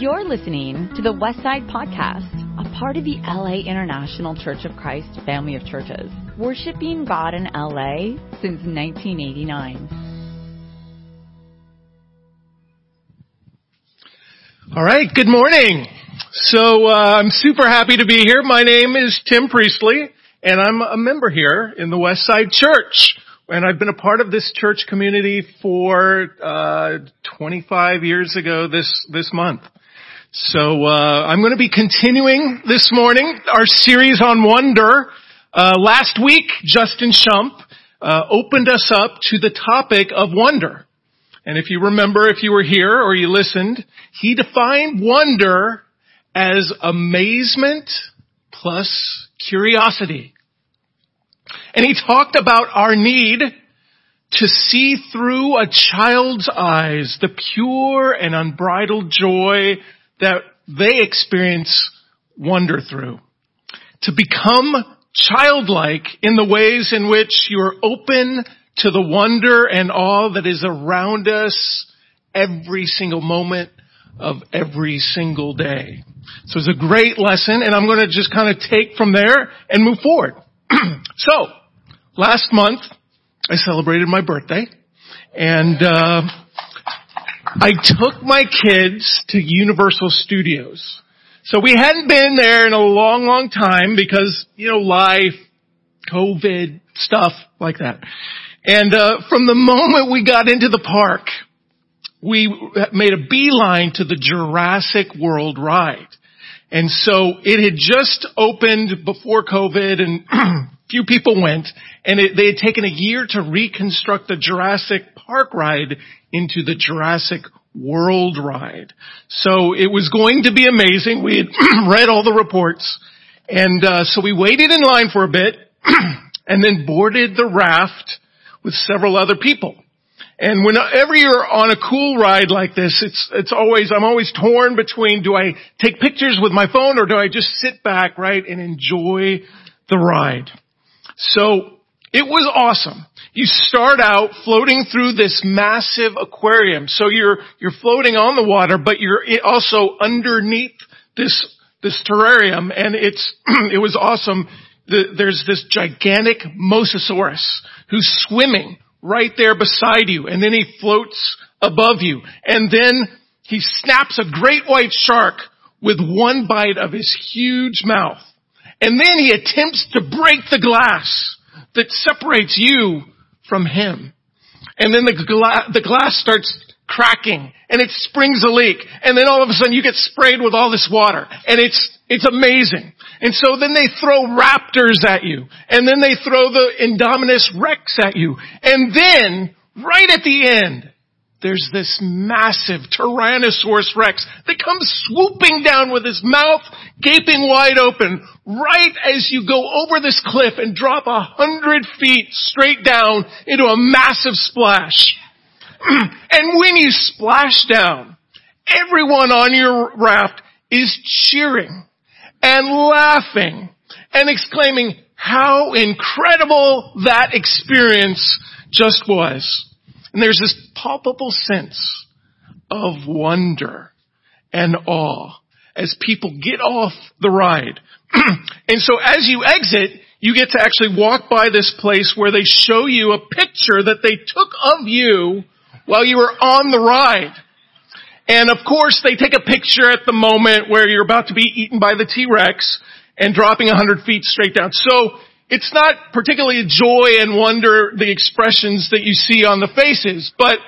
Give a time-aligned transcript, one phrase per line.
[0.00, 5.20] You're listening to the Westside Podcast, a part of the LA International Church of Christ
[5.26, 9.88] family of churches, worshiping God in LA since 1989.
[14.74, 15.84] All right, good morning.
[16.32, 18.42] So uh, I'm super happy to be here.
[18.42, 20.08] My name is Tim Priestley,
[20.42, 23.18] and I'm a member here in the Westside Church.
[23.50, 27.00] And I've been a part of this church community for uh,
[27.36, 29.60] 25 years ago this this month.
[30.32, 35.10] So uh, I'm going to be continuing this morning our series on wonder.
[35.52, 37.60] Uh, last week, Justin Shump
[38.00, 40.86] uh, opened us up to the topic of wonder.
[41.44, 43.84] And if you remember, if you were here or you listened,
[44.20, 45.82] he defined wonder
[46.32, 47.90] as amazement
[48.52, 50.32] plus curiosity.
[51.74, 58.32] And he talked about our need to see through a child's eyes the pure and
[58.32, 59.74] unbridled joy
[60.20, 61.90] that they experience
[62.36, 63.18] wonder through.
[64.02, 68.44] To become childlike in the ways in which you're open
[68.76, 71.92] to the wonder and awe that is around us
[72.34, 73.70] every single moment
[74.18, 76.04] of every single day.
[76.46, 79.50] So it's a great lesson and I'm going to just kind of take from there
[79.68, 80.34] and move forward.
[81.16, 81.46] so,
[82.16, 82.80] last month
[83.48, 84.66] I celebrated my birthday
[85.34, 86.22] and uh,
[87.58, 91.00] I took my kids to Universal Studios.
[91.44, 95.34] So we hadn't been there in a long, long time because, you know, life,
[96.12, 98.00] COVID, stuff like that.
[98.64, 101.26] And uh, from the moment we got into the park,
[102.22, 102.46] we
[102.92, 106.06] made a beeline to the Jurassic World ride.
[106.70, 110.24] And so it had just opened before COVID and
[110.90, 111.66] few people went
[112.04, 115.96] and it, they had taken a year to reconstruct the Jurassic Park ride
[116.32, 117.42] into the Jurassic
[117.72, 118.92] World ride.
[119.28, 121.22] So it was going to be amazing.
[121.22, 121.46] We had
[121.88, 122.98] read all the reports
[123.48, 125.54] and uh, so we waited in line for a bit
[126.48, 128.18] and then boarded the raft
[128.64, 129.76] with several other people.
[130.36, 134.74] And whenever you're on a cool ride like this, it's, it's always, I'm always torn
[134.74, 138.42] between do I take pictures with my phone or do I just sit back, right,
[138.44, 139.46] and enjoy
[139.88, 140.50] the ride?
[141.16, 141.76] So,
[142.12, 143.06] it was awesome.
[143.32, 146.88] You start out floating through this massive aquarium.
[146.88, 150.72] So you're, you're floating on the water, but you're also underneath
[151.16, 151.46] this,
[151.82, 153.34] this terrarium and it's,
[153.72, 154.48] it was awesome.
[154.88, 161.36] The, there's this gigantic mosasaurus who's swimming right there beside you and then he floats
[161.62, 162.92] above you and then
[163.44, 165.36] he snaps a great white shark
[165.80, 168.18] with one bite of his huge mouth.
[168.80, 171.36] And then he attempts to break the glass
[171.74, 173.02] that separates you
[173.50, 174.14] from him.
[174.78, 176.48] And then the, gla- the glass starts
[176.86, 178.78] cracking and it springs a leak.
[179.02, 181.98] And then all of a sudden you get sprayed with all this water and it's,
[182.08, 182.94] it's amazing.
[183.20, 185.46] And so then they throw raptors at you.
[185.68, 188.36] And then they throw the Indominus Rex at you.
[188.62, 190.92] And then, right at the end,
[191.42, 196.62] there's this massive Tyrannosaurus Rex that comes swooping down with his mouth
[197.00, 202.26] gaping wide open right as you go over this cliff and drop a hundred feet
[202.30, 205.14] straight down into a massive splash.
[205.88, 208.16] and when you splash down,
[208.66, 211.84] everyone on your raft is cheering
[212.42, 213.70] and laughing
[214.12, 218.38] and exclaiming how incredible that experience
[218.70, 219.69] just was.
[220.12, 222.06] And there's this palpable sense
[222.70, 223.92] of wonder
[224.52, 225.40] and awe
[225.76, 227.80] as people get off the ride.
[228.68, 232.44] and so as you exit, you get to actually walk by this place where they
[232.44, 235.44] show you a picture that they took of you
[235.86, 237.34] while you were on the ride.
[238.28, 241.50] And of course they take a picture at the moment where you're about to be
[241.54, 242.80] eaten by the T-Rex
[243.16, 244.70] and dropping a hundred feet straight down.
[244.72, 245.18] So
[245.50, 250.58] it's not particularly joy and wonder, the expressions that you see on the faces, but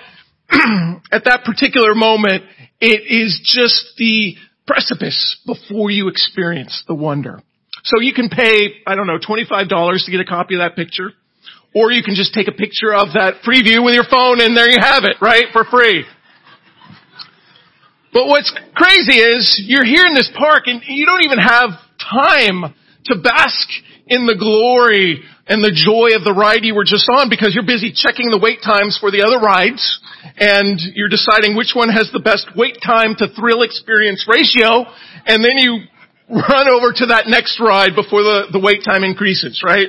[1.12, 2.44] at that particular moment,
[2.80, 4.34] it is just the
[4.66, 7.40] precipice before you experience the wonder.
[7.84, 11.10] So you can pay, I don't know, $25 to get a copy of that picture.
[11.74, 14.68] Or you can just take a picture of that preview with your phone and there
[14.68, 15.46] you have it, right?
[15.52, 16.04] For free.
[18.12, 22.74] But what's crazy is you're here in this park and you don't even have time
[23.06, 23.68] to bask
[24.06, 27.66] in the glory and the joy of the ride you were just on because you're
[27.66, 29.82] busy checking the wait times for the other rides
[30.36, 34.86] and you're deciding which one has the best wait time to thrill experience ratio
[35.26, 35.86] and then you
[36.28, 39.88] run over to that next ride before the, the wait time increases, right?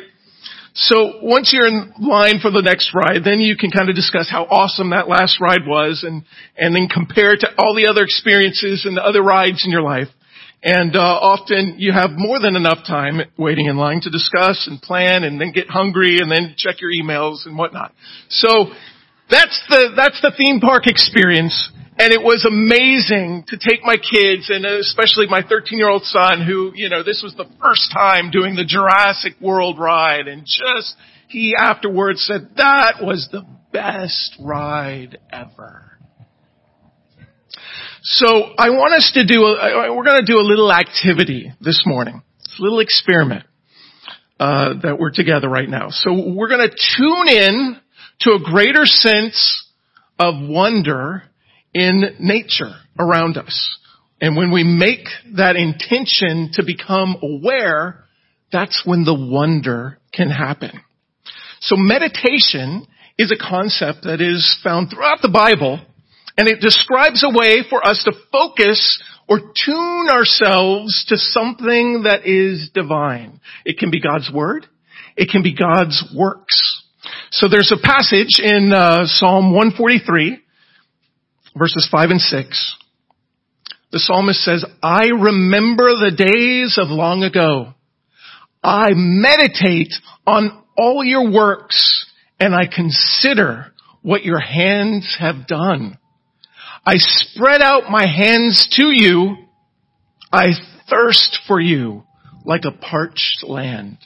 [0.76, 4.28] So once you're in line for the next ride, then you can kind of discuss
[4.30, 6.26] how awesome that last ride was and,
[6.58, 9.84] and then compare it to all the other experiences and the other rides in your
[9.84, 10.10] life.
[10.64, 14.82] And uh, often you have more than enough time waiting in line to discuss and
[14.82, 17.94] plan and then get hungry and then check your emails and whatnot.
[18.30, 18.72] So
[19.30, 21.70] that's the, that's the theme park experience.
[22.00, 26.46] And it was amazing to take my kids and especially my 13 year old son
[26.46, 30.96] who, you know, this was the first time doing the Jurassic World ride and just,
[31.28, 35.93] he afterwards said that was the best ride ever.
[38.06, 38.28] So
[38.58, 42.22] I want us to do, a, we're going to do a little activity this morning.
[42.40, 43.46] It's a little experiment
[44.38, 45.88] uh, that we're together right now.
[45.90, 47.80] So we're going to tune in
[48.22, 49.66] to a greater sense
[50.20, 51.24] of wonder
[51.74, 53.80] in nature around us.
[54.20, 55.08] And when we make
[55.38, 58.04] that intention to become aware,
[58.52, 60.72] that's when the wonder can happen.
[61.62, 62.86] So meditation
[63.18, 65.80] is a concept that is found throughout the Bible
[66.38, 72.26] and it describes a way for us to focus or tune ourselves to something that
[72.26, 73.40] is divine.
[73.66, 74.68] It can be God's Word.
[75.16, 76.84] It can be God's works.
[77.32, 80.40] So there's a passage in uh, Psalm 143,
[81.56, 82.76] verses 5 and 6.
[83.92, 87.74] The psalmist says, I remember the days of long ago.
[88.64, 89.94] I meditate
[90.26, 92.10] on all your works
[92.40, 93.72] and I consider
[94.02, 96.00] what your hands have done.
[96.86, 99.38] I spread out my hands to you.
[100.32, 100.48] I
[100.90, 102.04] thirst for you
[102.44, 103.98] like a parched land.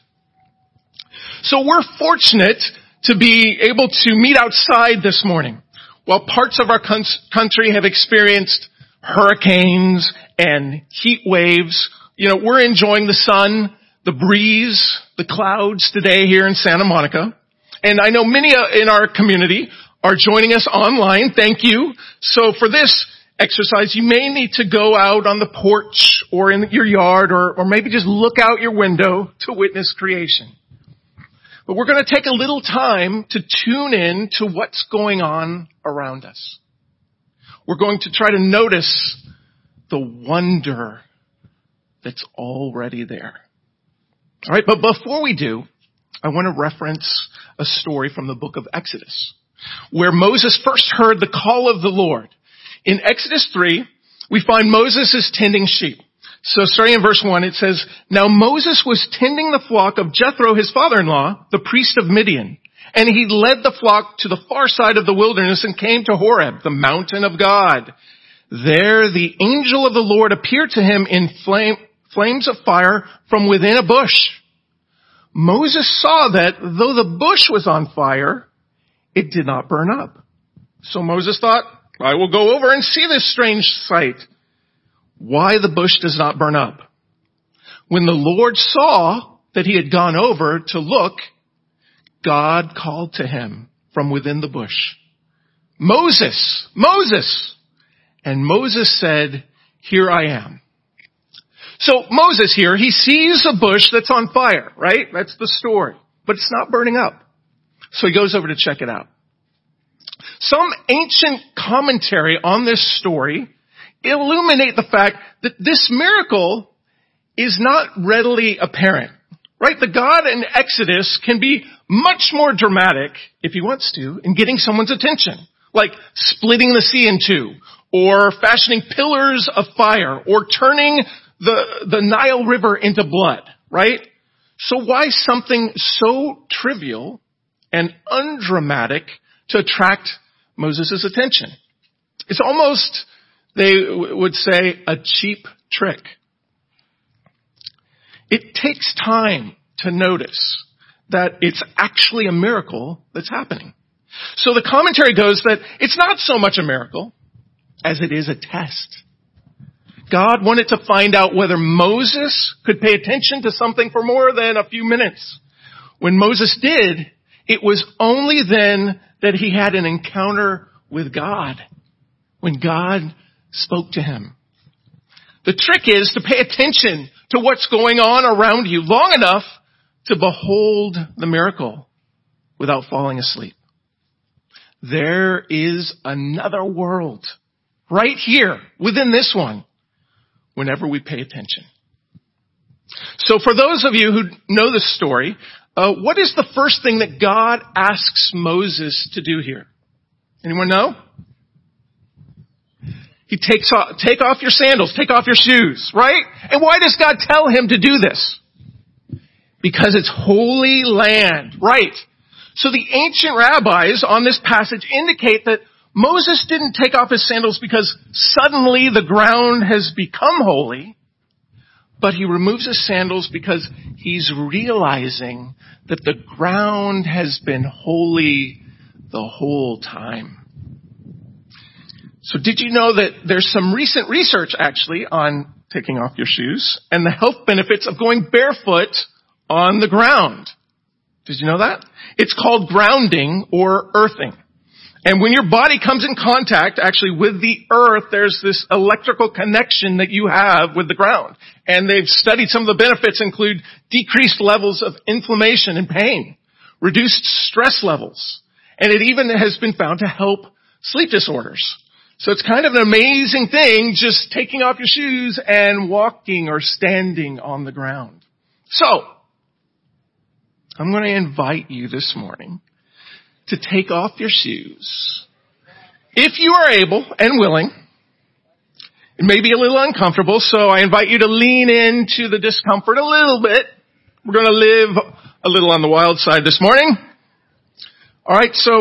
[1.42, 2.62] So we're fortunate
[3.04, 5.62] to be able to meet outside this morning.
[6.06, 8.70] While parts of our country have experienced
[9.02, 13.76] hurricanes and heat waves, you know, we're enjoying the sun,
[14.06, 17.36] the breeze, the clouds today here in Santa Monica.
[17.84, 19.70] And I know many uh, in our community
[20.04, 21.94] are joining us online, thank you.
[22.22, 23.06] So for this
[23.40, 27.54] exercise, you may need to go out on the porch or in your yard or,
[27.54, 30.54] or maybe just look out your window to witness creation.
[31.66, 35.68] But we're going to take a little time to tune in to what's going on
[35.86, 36.60] around us.
[37.68, 39.22] We're going to try to notice
[39.90, 41.02] the wonder
[42.04, 43.34] that's already there.
[44.48, 45.64] Alright, but before we do,
[46.24, 47.30] I want to reference
[47.60, 49.34] a story from the book of Exodus
[49.92, 52.30] where Moses first heard the call of the Lord.
[52.86, 53.86] In Exodus 3,
[54.30, 56.00] we find Moses is tending sheep.
[56.44, 60.56] So starting in verse 1, it says, Now Moses was tending the flock of Jethro,
[60.56, 62.57] his father-in-law, the priest of Midian.
[62.94, 66.15] And he led the flock to the far side of the wilderness and came to
[66.15, 67.94] Horeb, the mountain of God.
[68.50, 71.75] There the angel of the Lord appeared to him in flame,
[72.13, 74.15] flames of fire from within a bush.
[75.33, 78.47] Moses saw that though the bush was on fire,
[79.18, 80.24] it did not burn up.
[80.84, 81.64] So Moses thought,
[82.00, 84.18] I will go over and see this strange sight.
[85.18, 86.80] Why the bush does not burn up.
[87.88, 91.14] When the Lord saw that he had gone over to look,
[92.24, 94.75] God called to him from within the bush,
[95.80, 97.56] Moses, Moses!
[98.24, 99.46] And Moses said,
[99.80, 100.62] here I am.
[101.80, 105.08] So Moses here, he sees a bush that's on fire, right?
[105.14, 105.96] That's the story.
[106.25, 107.27] But it's not burning up.
[107.92, 109.07] So he goes over to check it out.
[110.39, 113.50] Some ancient commentary on this story
[114.04, 116.69] illuminate the fact that this miracle
[117.35, 119.12] is not readily apparent.
[119.59, 119.80] Right?
[119.80, 124.57] The God in Exodus can be much more dramatic, if he wants to, in getting
[124.57, 125.47] someone's attention.
[125.73, 127.56] Like splitting the sea in two,
[127.92, 131.02] or fashioning pillars of fire, or turning
[131.40, 133.42] the, the Nile River into blood.
[133.69, 134.00] Right?
[134.59, 137.19] So why something so trivial
[137.71, 139.04] and undramatic
[139.50, 140.09] to attract
[140.56, 141.52] Moses' attention.
[142.28, 143.06] It's almost,
[143.56, 146.02] they would say, a cheap trick.
[148.30, 150.66] It takes time to notice
[151.09, 153.74] that it's actually a miracle that's happening.
[154.36, 157.14] So the commentary goes that it's not so much a miracle
[157.86, 159.04] as it is a test.
[160.12, 164.57] God wanted to find out whether Moses could pay attention to something for more than
[164.57, 165.40] a few minutes.
[166.00, 167.12] When Moses did,
[167.47, 171.56] it was only then that he had an encounter with God.
[172.39, 173.01] When God
[173.51, 174.35] spoke to him.
[175.45, 179.44] The trick is to pay attention to what's going on around you long enough
[180.06, 181.89] to behold the miracle
[182.59, 183.54] without falling asleep.
[184.81, 187.25] There is another world
[187.89, 189.66] right here within this one
[190.54, 191.63] whenever we pay attention.
[193.19, 195.37] So for those of you who know the story,
[195.78, 199.68] uh, what is the first thing that God asks Moses to do here?
[200.44, 200.96] Anyone know?
[203.28, 206.24] He takes off, take off your sandals, take off your shoes, right?
[206.50, 208.40] And why does God tell him to do this?
[209.62, 211.94] Because it's holy land, right?
[212.56, 215.60] So the ancient rabbis on this passage indicate that
[215.94, 220.96] Moses didn't take off his sandals because suddenly the ground has become holy,
[221.99, 225.56] but he removes his sandals because he's realizing
[225.87, 228.61] that the ground has been holy
[229.11, 230.37] the whole time.
[232.21, 236.80] So did you know that there's some recent research actually on taking off your shoes
[236.92, 238.95] and the health benefits of going barefoot
[239.49, 240.49] on the ground?
[241.25, 241.85] Did you know that?
[242.18, 244.33] It's called grounding or earthing.
[245.07, 249.97] And when your body comes in contact actually with the earth, there's this electrical connection
[249.97, 251.37] that you have with the ground.
[251.66, 256.35] And they've studied some of the benefits include decreased levels of inflammation and pain,
[256.81, 258.42] reduced stress levels,
[258.78, 260.42] and it even has been found to help
[260.81, 261.64] sleep disorders.
[262.18, 266.59] So it's kind of an amazing thing just taking off your shoes and walking or
[266.59, 268.26] standing on the ground.
[268.66, 268.85] So,
[270.78, 272.59] I'm going to invite you this morning
[273.47, 275.25] to take off your shoes.
[276.13, 277.69] If you are able and willing,
[279.18, 282.97] it may be a little uncomfortable, so I invite you to lean into the discomfort
[282.97, 283.66] a little bit.
[284.25, 284.89] We're going to live
[285.44, 286.97] a little on the wild side this morning.
[288.25, 288.71] Alright, so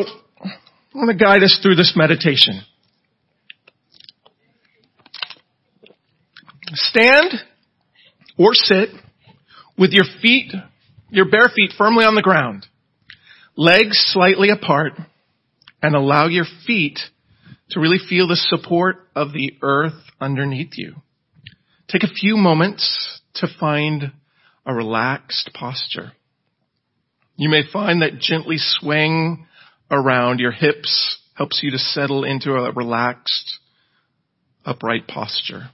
[0.42, 2.62] I'm going to guide us through this meditation.
[6.72, 7.32] Stand
[8.36, 8.88] or sit
[9.78, 10.52] with your feet,
[11.10, 12.66] your bare feet firmly on the ground
[13.56, 14.92] legs slightly apart,
[15.82, 16.98] and allow your feet
[17.70, 20.94] to really feel the support of the earth underneath you.
[21.88, 24.12] Take a few moments to find
[24.64, 26.12] a relaxed posture.
[27.36, 29.46] You may find that gently swaying
[29.90, 33.58] around your hips helps you to settle into a relaxed,
[34.64, 35.70] upright posture.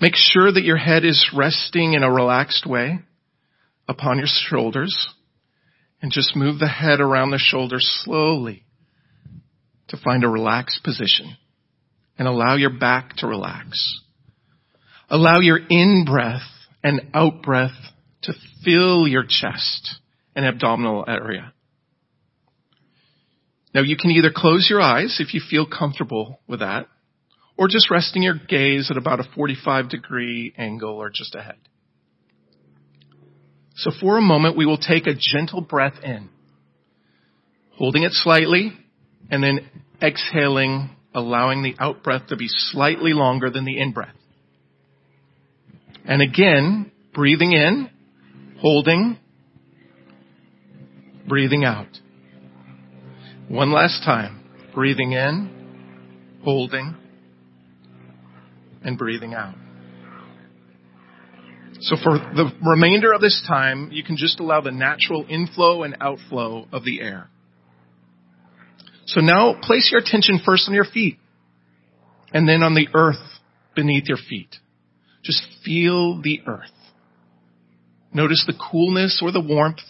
[0.00, 3.00] Make sure that your head is resting in a relaxed way
[3.88, 5.14] upon your shoulders
[6.04, 8.62] and just move the head around the shoulders slowly
[9.88, 11.34] to find a relaxed position
[12.18, 14.02] and allow your back to relax.
[15.08, 16.42] Allow your in breath
[16.82, 17.72] and out breath
[18.24, 19.94] to fill your chest
[20.36, 21.54] and abdominal area.
[23.74, 26.86] Now you can either close your eyes if you feel comfortable with that,
[27.56, 31.56] or just resting your gaze at about a 45 degree angle or just ahead.
[33.76, 36.28] So for a moment, we will take a gentle breath in,
[37.76, 38.72] holding it slightly,
[39.30, 39.68] and then
[40.00, 44.14] exhaling, allowing the out breath to be slightly longer than the in breath.
[46.04, 47.90] And again, breathing in,
[48.60, 49.18] holding,
[51.26, 51.88] breathing out.
[53.48, 54.40] One last time.
[54.74, 56.96] Breathing in, holding,
[58.82, 59.54] and breathing out.
[61.80, 65.96] So for the remainder of this time, you can just allow the natural inflow and
[66.00, 67.28] outflow of the air.
[69.06, 71.18] So now place your attention first on your feet
[72.32, 73.20] and then on the earth
[73.74, 74.56] beneath your feet.
[75.22, 76.70] Just feel the earth.
[78.12, 79.80] Notice the coolness or the warmth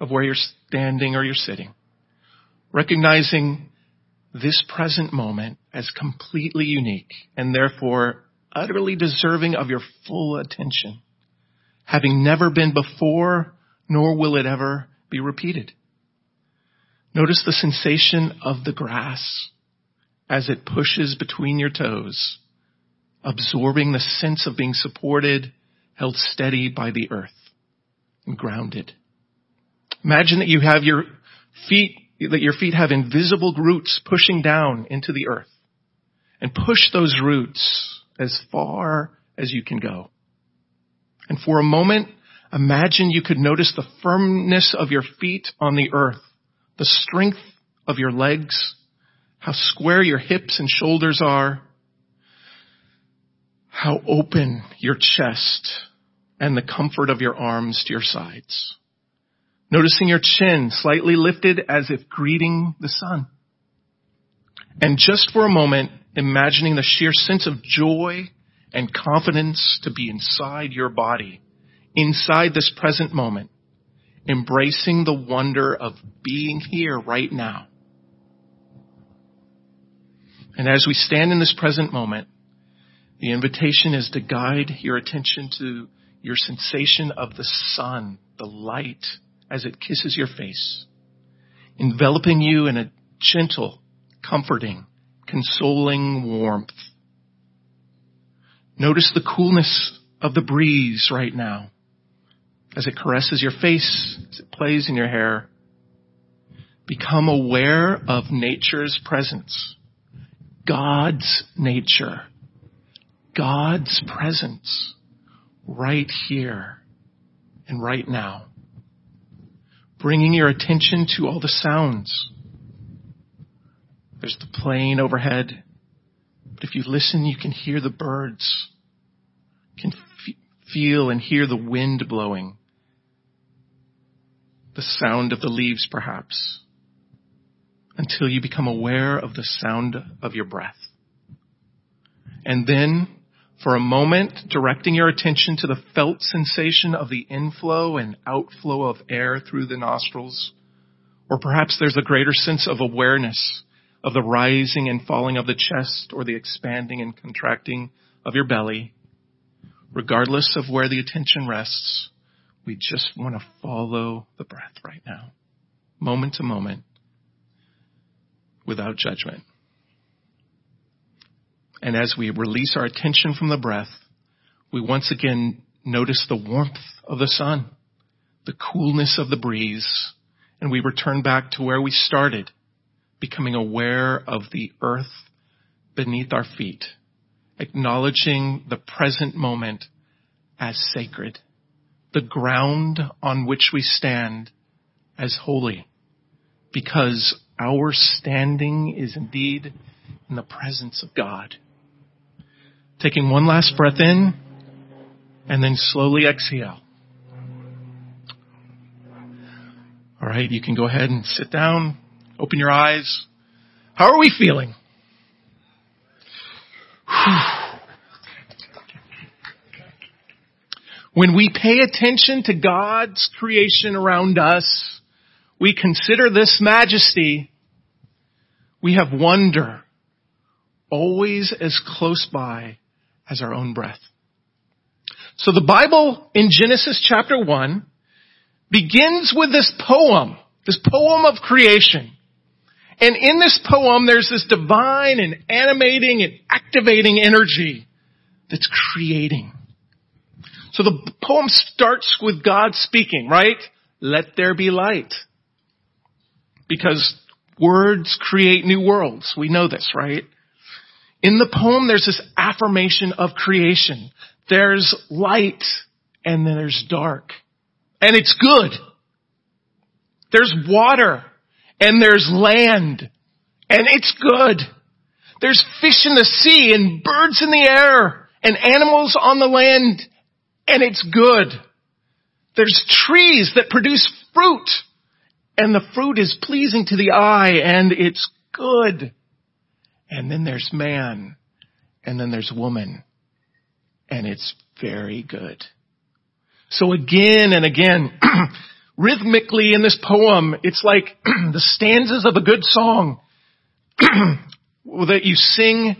[0.00, 0.34] of where you're
[0.68, 1.74] standing or you're sitting.
[2.72, 3.70] Recognizing
[4.34, 11.02] this present moment as completely unique and therefore utterly deserving of your full attention,
[11.84, 13.54] having never been before,
[13.88, 15.72] nor will it ever be repeated.
[17.14, 19.50] Notice the sensation of the grass
[20.30, 22.38] as it pushes between your toes,
[23.22, 25.52] absorbing the sense of being supported,
[25.94, 27.30] held steady by the earth,
[28.26, 28.92] and grounded.
[30.02, 31.04] Imagine that you have your
[31.68, 35.48] feet, that your feet have invisible roots pushing down into the earth.
[36.40, 40.10] And push those roots as far as you can go.
[41.28, 42.08] And for a moment,
[42.52, 46.20] imagine you could notice the firmness of your feet on the earth,
[46.78, 47.38] the strength
[47.86, 48.74] of your legs,
[49.38, 51.62] how square your hips and shoulders are,
[53.68, 55.68] how open your chest
[56.38, 58.76] and the comfort of your arms to your sides.
[59.70, 63.26] Noticing your chin slightly lifted as if greeting the sun.
[64.80, 68.30] And just for a moment, imagining the sheer sense of joy
[68.72, 71.40] and confidence to be inside your body,
[71.94, 73.50] inside this present moment,
[74.28, 77.66] embracing the wonder of being here right now.
[80.56, 82.28] And as we stand in this present moment,
[83.20, 85.88] the invitation is to guide your attention to
[86.20, 89.04] your sensation of the sun, the light,
[89.50, 90.86] as it kisses your face,
[91.78, 92.90] enveloping you in a
[93.20, 93.80] gentle,
[94.28, 94.86] comforting,
[95.32, 96.68] consoling warmth.
[98.78, 101.70] Notice the coolness of the breeze right now
[102.76, 105.48] as it caresses your face, as it plays in your hair.
[106.86, 109.76] Become aware of nature's presence.
[110.68, 112.22] God's nature.
[113.34, 114.94] God's presence
[115.66, 116.76] right here
[117.66, 118.48] and right now.
[119.98, 122.30] Bringing your attention to all the sounds.
[124.22, 125.64] There's the plane overhead.
[126.54, 128.68] But if you listen, you can hear the birds.
[129.76, 130.34] Can f-
[130.72, 132.56] feel and hear the wind blowing.
[134.76, 136.60] The sound of the leaves, perhaps.
[137.98, 140.78] Until you become aware of the sound of your breath.
[142.44, 143.08] And then
[143.62, 148.84] for a moment, directing your attention to the felt sensation of the inflow and outflow
[148.84, 150.52] of air through the nostrils.
[151.28, 153.64] Or perhaps there's a greater sense of awareness
[154.04, 157.90] of the rising and falling of the chest or the expanding and contracting
[158.24, 158.92] of your belly.
[159.92, 162.10] Regardless of where the attention rests,
[162.64, 165.32] we just want to follow the breath right now,
[166.00, 166.82] moment to moment,
[168.66, 169.42] without judgment.
[171.82, 173.88] And as we release our attention from the breath,
[174.72, 177.66] we once again notice the warmth of the sun,
[178.46, 180.12] the coolness of the breeze,
[180.60, 182.50] and we return back to where we started,
[183.22, 185.06] becoming aware of the earth
[185.94, 186.84] beneath our feet,
[187.56, 189.84] acknowledging the present moment
[190.58, 191.38] as sacred,
[192.12, 194.50] the ground on which we stand
[195.16, 195.86] as holy,
[196.72, 199.72] because our standing is indeed
[200.28, 201.54] in the presence of God.
[202.98, 204.34] Taking one last breath in
[205.48, 206.80] and then slowly exhale.
[210.20, 211.98] All right, you can go ahead and sit down,
[212.38, 213.26] open your eyes.
[213.94, 214.74] How are we feeling?
[221.14, 225.00] When we pay attention to God's creation around us,
[225.60, 227.50] we consider this majesty,
[228.82, 229.84] we have wonder
[230.90, 232.78] always as close by
[233.28, 234.00] as our own breath.
[235.36, 237.86] So the Bible in Genesis chapter 1
[238.70, 242.12] begins with this poem, this poem of creation.
[243.00, 247.86] And in this poem, there's this divine and animating and activating energy
[248.50, 249.52] that's creating.
[250.72, 253.56] So the poem starts with God speaking, right?
[254.00, 255.12] Let there be light.
[256.68, 257.18] Because
[257.58, 259.34] words create new worlds.
[259.36, 260.24] We know this, right?
[261.22, 264.10] In the poem, there's this affirmation of creation.
[264.48, 265.62] There's light
[266.24, 267.30] and then there's dark.
[268.00, 268.72] And it's good.
[270.32, 271.24] There's water
[271.82, 273.10] and there's land
[273.68, 274.60] and it's good.
[275.40, 280.00] There's fish in the sea and birds in the air and animals on the land
[280.68, 281.48] and it's good.
[282.56, 284.68] There's trees that produce fruit
[285.58, 289.12] and the fruit is pleasing to the eye and it's good.
[290.08, 291.36] And then there's man.
[292.04, 293.02] And then there's woman.
[294.08, 295.64] And it's very good.
[296.70, 298.18] So again and again,
[298.96, 303.20] rhythmically in this poem, it's like the stanzas of a good song
[303.98, 305.96] that you sing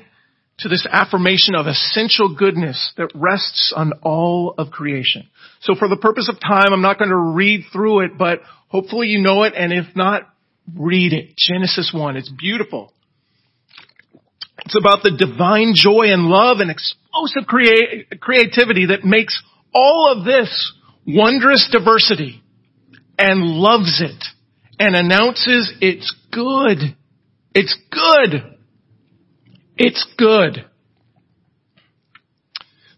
[0.58, 5.28] to this affirmation of essential goodness that rests on all of creation.
[5.60, 9.08] So for the purpose of time, I'm not going to read through it, but hopefully
[9.08, 10.22] you know it, and if not,
[10.76, 11.36] read it.
[11.36, 12.16] Genesis 1.
[12.16, 12.92] It's beautiful.
[14.64, 19.42] It's about the divine joy and love and explosive crea- creativity that makes
[19.74, 20.72] all of this
[21.06, 22.41] wondrous diversity
[23.18, 24.24] and loves it
[24.78, 26.96] and announces it's good.
[27.54, 28.58] It's good.
[29.76, 30.64] It's good.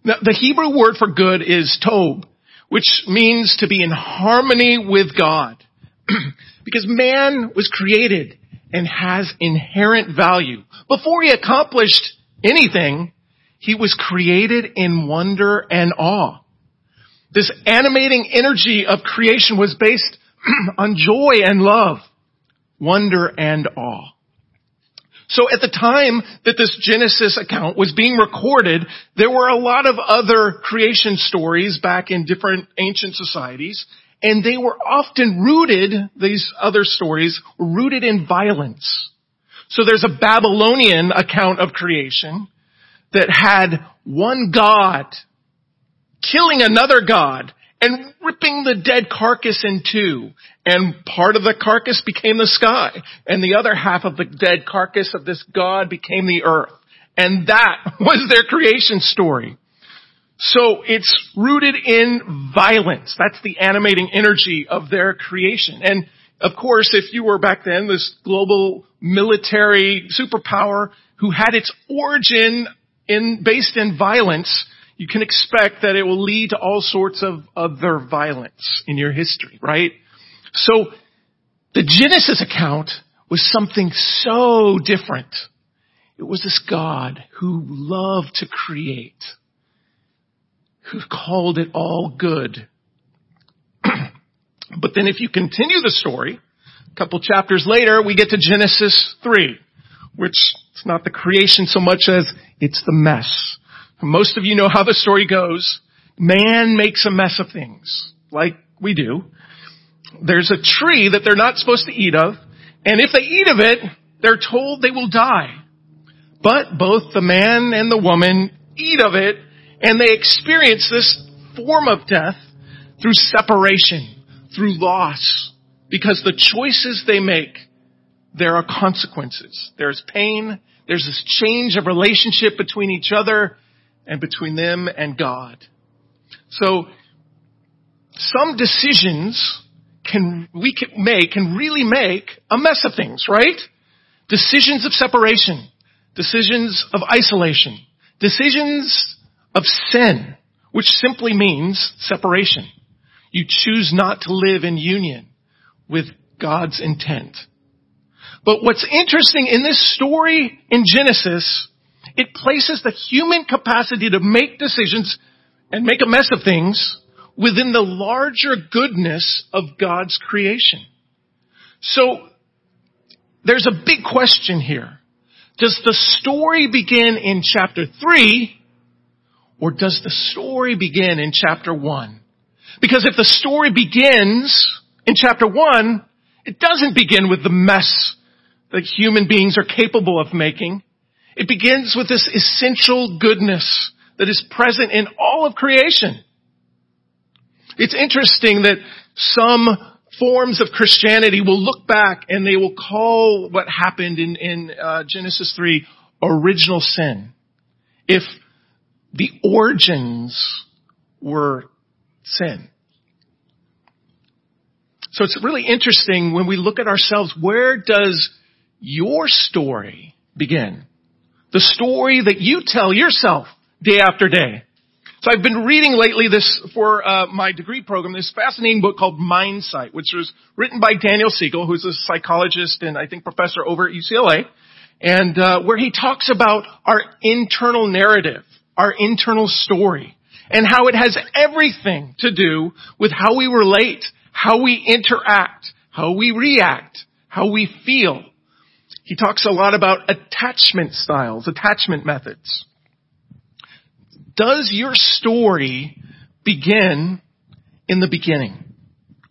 [0.04, 2.26] Now, the Hebrew word for good is tob,
[2.68, 5.64] which means to be in harmony with God.
[6.64, 8.38] because man was created
[8.72, 10.62] and has inherent value.
[10.88, 13.12] Before he accomplished anything,
[13.58, 16.40] he was created in wonder and awe.
[17.34, 20.16] This animating energy of creation was based
[20.78, 21.98] on joy and love,
[22.78, 24.14] wonder and awe.
[25.28, 29.86] So at the time that this Genesis account was being recorded, there were a lot
[29.86, 33.86] of other creation stories back in different ancient societies,
[34.22, 39.10] and they were often rooted, these other stories, rooted in violence.
[39.70, 42.46] So there's a Babylonian account of creation
[43.12, 45.06] that had one God
[46.32, 50.30] killing another god and ripping the dead carcass in two.
[50.64, 52.90] And part of the carcass became the sky.
[53.26, 56.72] And the other half of the dead carcass of this God became the earth.
[57.16, 59.58] And that was their creation story.
[60.38, 63.14] So it's rooted in violence.
[63.18, 65.80] That's the animating energy of their creation.
[65.82, 66.06] And
[66.40, 72.66] of course, if you were back then this global military superpower who had its origin
[73.06, 77.44] in, based in violence, you can expect that it will lead to all sorts of
[77.56, 79.92] other violence in your history, right?
[80.52, 80.86] So
[81.74, 82.90] the Genesis account
[83.28, 85.34] was something so different.
[86.16, 89.22] It was this God who loved to create,
[90.92, 92.68] who called it all good.
[93.82, 96.38] but then if you continue the story,
[96.92, 99.58] a couple chapters later, we get to Genesis 3,
[100.14, 103.58] which is not the creation so much as it's the mess.
[104.04, 105.80] Most of you know how the story goes.
[106.18, 109.24] Man makes a mess of things, like we do.
[110.22, 112.34] There's a tree that they're not supposed to eat of,
[112.84, 113.78] and if they eat of it,
[114.20, 115.56] they're told they will die.
[116.42, 119.36] But both the man and the woman eat of it,
[119.80, 122.36] and they experience this form of death
[123.00, 124.22] through separation,
[124.54, 125.52] through loss,
[125.88, 127.56] because the choices they make,
[128.34, 129.72] there are consequences.
[129.78, 133.56] There's pain, there's this change of relationship between each other,
[134.06, 135.58] and between them and God.
[136.50, 136.86] So,
[138.16, 139.62] some decisions
[140.04, 143.60] can, we can make, can really make a mess of things, right?
[144.28, 145.68] Decisions of separation,
[146.14, 147.78] decisions of isolation,
[148.20, 149.16] decisions
[149.54, 150.36] of sin,
[150.72, 152.68] which simply means separation.
[153.30, 155.28] You choose not to live in union
[155.88, 156.06] with
[156.40, 157.36] God's intent.
[158.44, 161.68] But what's interesting in this story in Genesis
[162.16, 165.18] it places the human capacity to make decisions
[165.72, 167.00] and make a mess of things
[167.36, 170.86] within the larger goodness of God's creation.
[171.80, 172.28] So,
[173.44, 175.00] there's a big question here.
[175.58, 178.60] Does the story begin in chapter 3
[179.60, 182.20] or does the story begin in chapter 1?
[182.80, 186.04] Because if the story begins in chapter 1,
[186.44, 188.16] it doesn't begin with the mess
[188.72, 190.82] that human beings are capable of making.
[191.36, 196.22] It begins with this essential goodness that is present in all of creation.
[197.76, 198.78] It's interesting that
[199.16, 199.68] some
[200.18, 205.02] forms of Christianity will look back and they will call what happened in, in uh,
[205.06, 205.84] Genesis 3
[206.22, 207.32] original sin.
[208.06, 208.22] If
[209.12, 210.64] the origins
[211.20, 211.64] were
[212.22, 212.68] sin.
[215.12, 218.30] So it's really interesting when we look at ourselves, where does
[218.80, 220.84] your story begin?
[221.54, 223.46] The story that you tell yourself
[223.80, 224.64] day after day.
[225.22, 229.20] So I've been reading lately this for uh, my degree program, this fascinating book called
[229.20, 233.88] Mindsight, which was written by Daniel Siegel, who's a psychologist and I think professor over
[233.88, 234.46] at UCLA,
[235.00, 238.42] and uh, where he talks about our internal narrative,
[238.76, 240.16] our internal story,
[240.50, 246.16] and how it has everything to do with how we relate, how we interact, how
[246.16, 248.24] we react, how we feel.
[249.04, 252.64] He talks a lot about attachment styles, attachment methods.
[254.34, 255.96] Does your story
[256.42, 257.20] begin
[257.86, 258.64] in the beginning?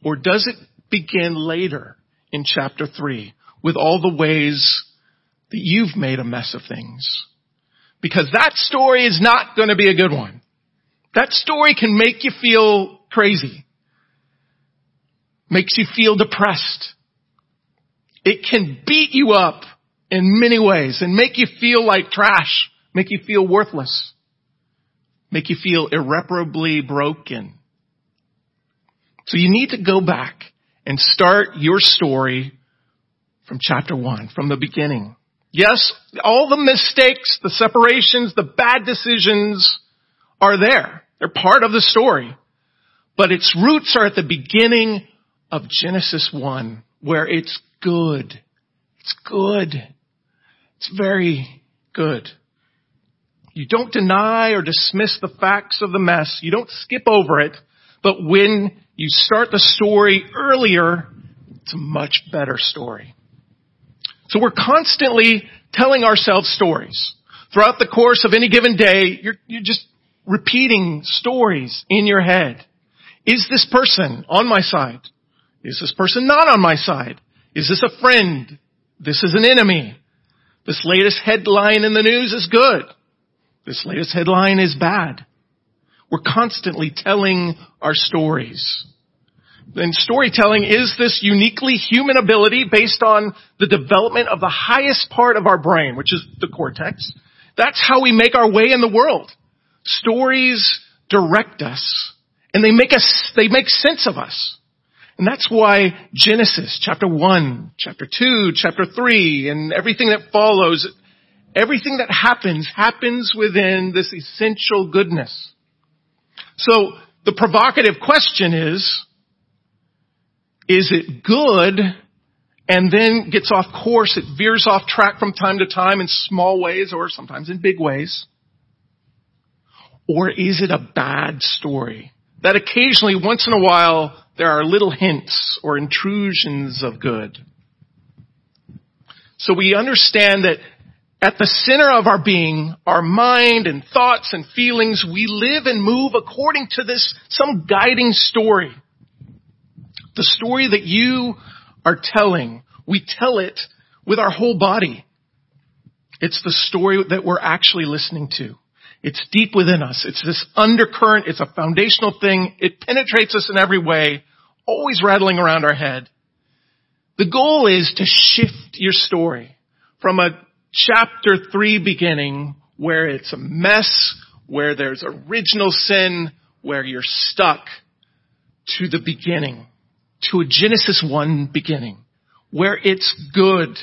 [0.03, 0.55] Or does it
[0.89, 1.97] begin later
[2.31, 3.33] in chapter 3
[3.63, 4.83] with all the ways
[5.51, 7.25] that you've made a mess of things?
[7.99, 10.41] Because that story is not going to be a good one.
[11.15, 13.65] That story can make you feel crazy.
[15.49, 16.93] Makes you feel depressed.
[18.25, 19.63] It can beat you up
[20.09, 24.13] in many ways and make you feel like trash, make you feel worthless,
[25.31, 27.55] make you feel irreparably broken.
[29.25, 30.43] So you need to go back
[30.85, 32.53] and start your story
[33.47, 35.15] from chapter one, from the beginning.
[35.51, 39.79] Yes, all the mistakes, the separations, the bad decisions
[40.41, 41.03] are there.
[41.19, 42.35] They're part of the story.
[43.15, 45.07] But its roots are at the beginning
[45.51, 48.39] of Genesis 1, where it's good.
[48.99, 49.73] It's good.
[50.77, 52.27] It's very good.
[53.53, 56.39] You don't deny or dismiss the facts of the mess.
[56.41, 57.55] You don't skip over it.
[58.01, 61.07] But when you start the story earlier,
[61.61, 63.13] it's a much better story.
[64.29, 67.15] So we're constantly telling ourselves stories.
[67.53, 69.85] Throughout the course of any given day, you're, you're just
[70.25, 72.65] repeating stories in your head.
[73.25, 75.01] Is this person on my side?
[75.63, 77.21] Is this person not on my side?
[77.55, 78.57] Is this a friend?
[78.99, 79.97] This is an enemy.
[80.65, 82.83] This latest headline in the news is good.
[83.65, 85.25] This latest headline is bad.
[86.11, 88.85] We're constantly telling our stories.
[89.75, 95.37] And storytelling is this uniquely human ability based on the development of the highest part
[95.37, 97.11] of our brain, which is the cortex.
[97.57, 99.31] That's how we make our way in the world.
[99.83, 102.13] Stories direct us
[102.53, 104.57] and they make us, they make sense of us.
[105.17, 110.87] And that's why Genesis chapter 1, chapter 2, chapter 3, and everything that follows,
[111.55, 115.53] everything that happens, happens within this essential goodness.
[116.57, 116.93] So
[117.25, 119.05] the provocative question is,
[120.67, 121.79] is it good
[122.67, 126.61] and then gets off course, it veers off track from time to time in small
[126.61, 128.25] ways or sometimes in big ways?
[130.07, 132.11] Or is it a bad story?
[132.41, 137.37] That occasionally, once in a while, there are little hints or intrusions of good.
[139.37, 140.57] So we understand that
[141.21, 145.83] at the center of our being, our mind and thoughts and feelings, we live and
[145.83, 148.71] move according to this, some guiding story.
[150.15, 151.35] The story that you
[151.85, 153.59] are telling, we tell it
[154.05, 155.05] with our whole body.
[156.19, 158.55] It's the story that we're actually listening to.
[159.03, 160.05] It's deep within us.
[160.07, 161.27] It's this undercurrent.
[161.27, 162.55] It's a foundational thing.
[162.59, 164.23] It penetrates us in every way,
[164.65, 166.09] always rattling around our head.
[167.17, 169.57] The goal is to shift your story
[170.01, 170.39] from a
[170.71, 174.15] chapter three beginning where it's a mess,
[174.47, 177.65] where there's original sin, where you're stuck,
[178.77, 179.67] to the beginning,
[180.31, 181.97] to a Genesis 1 beginning,
[182.51, 183.77] where it's good.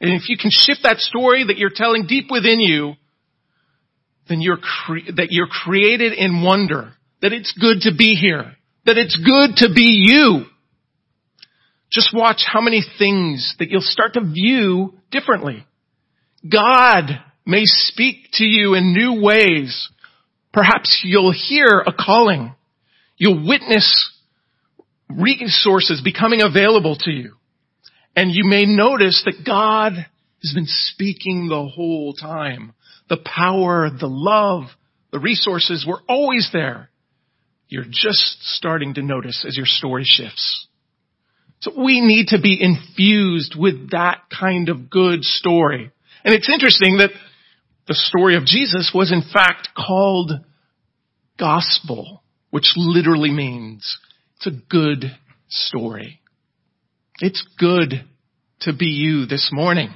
[0.00, 2.94] And if you can shift that story that you're telling deep within you
[4.32, 8.98] then you're cre- that you're created in wonder, that it's good to be here, that
[8.98, 10.46] it's good to be you.
[11.90, 15.66] Just watch how many things that you'll start to view differently.
[16.50, 17.04] God
[17.44, 19.88] may speak to you in new ways.
[20.52, 22.54] Perhaps you'll hear a calling.
[23.16, 24.10] You'll witness
[25.08, 27.34] resources becoming available to you.
[28.16, 29.92] And you may notice that God
[30.42, 32.72] has been speaking the whole time
[33.12, 34.64] the power, the love,
[35.10, 36.88] the resources were always there.
[37.68, 40.66] You're just starting to notice as your story shifts.
[41.60, 45.90] So we need to be infused with that kind of good story.
[46.24, 47.10] And it's interesting that
[47.86, 50.32] the story of Jesus was in fact called
[51.38, 53.98] gospel, which literally means
[54.36, 55.04] it's a good
[55.50, 56.22] story.
[57.20, 58.06] It's good
[58.60, 59.90] to be you this morning.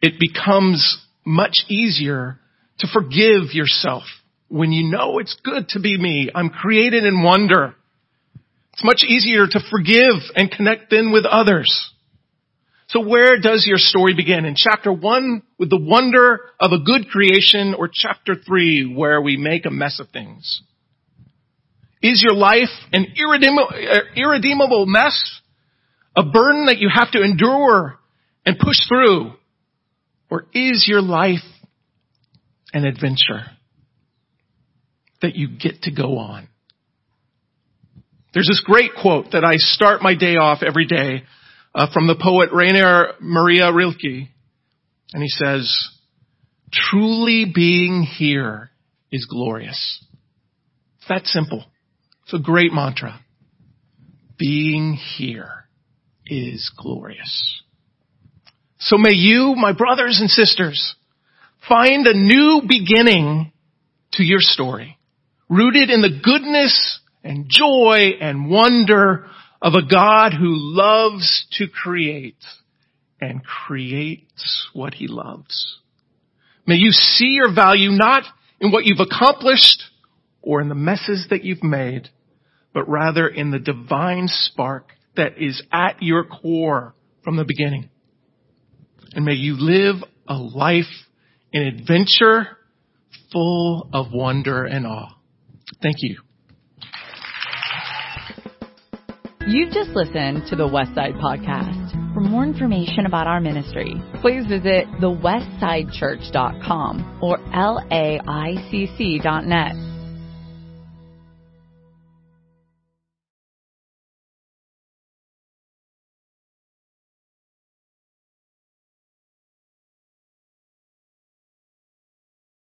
[0.00, 2.38] It becomes much easier
[2.78, 4.04] to forgive yourself
[4.48, 6.30] when you know it's good to be me.
[6.34, 7.74] I'm created in wonder.
[8.72, 11.90] It's much easier to forgive and connect then with others.
[12.88, 14.44] So where does your story begin?
[14.44, 19.36] In chapter one with the wonder of a good creation or chapter three where we
[19.36, 20.62] make a mess of things?
[22.00, 25.40] Is your life an irredeemable, uh, irredeemable mess?
[26.14, 27.98] A burden that you have to endure
[28.44, 29.32] and push through?
[30.30, 31.44] Or is your life
[32.72, 33.44] an adventure
[35.22, 36.48] that you get to go on?
[38.34, 41.22] There's this great quote that I start my day off every day
[41.74, 44.28] uh, from the poet Rainer Maria Rilke.
[45.14, 45.88] And he says,
[46.72, 48.70] truly being here
[49.10, 50.04] is glorious.
[50.98, 51.64] It's that simple.
[52.24, 53.20] It's a great mantra.
[54.38, 55.68] Being here
[56.26, 57.62] is glorious.
[58.78, 60.96] So may you, my brothers and sisters,
[61.68, 63.52] find a new beginning
[64.12, 64.98] to your story,
[65.48, 69.26] rooted in the goodness and joy and wonder
[69.62, 72.36] of a God who loves to create
[73.20, 75.78] and creates what he loves.
[76.66, 78.24] May you see your value not
[78.60, 79.82] in what you've accomplished
[80.42, 82.10] or in the messes that you've made,
[82.74, 87.88] but rather in the divine spark that is at your core from the beginning
[89.16, 89.96] and may you live
[90.28, 90.84] a life
[91.50, 92.58] in adventure
[93.32, 95.16] full of wonder and awe.
[95.82, 96.20] Thank you.
[99.48, 101.92] You've just listened to the Westside Podcast.
[102.12, 108.26] For more information about our ministry, please visit thewestsidechurch.com or laicc.net.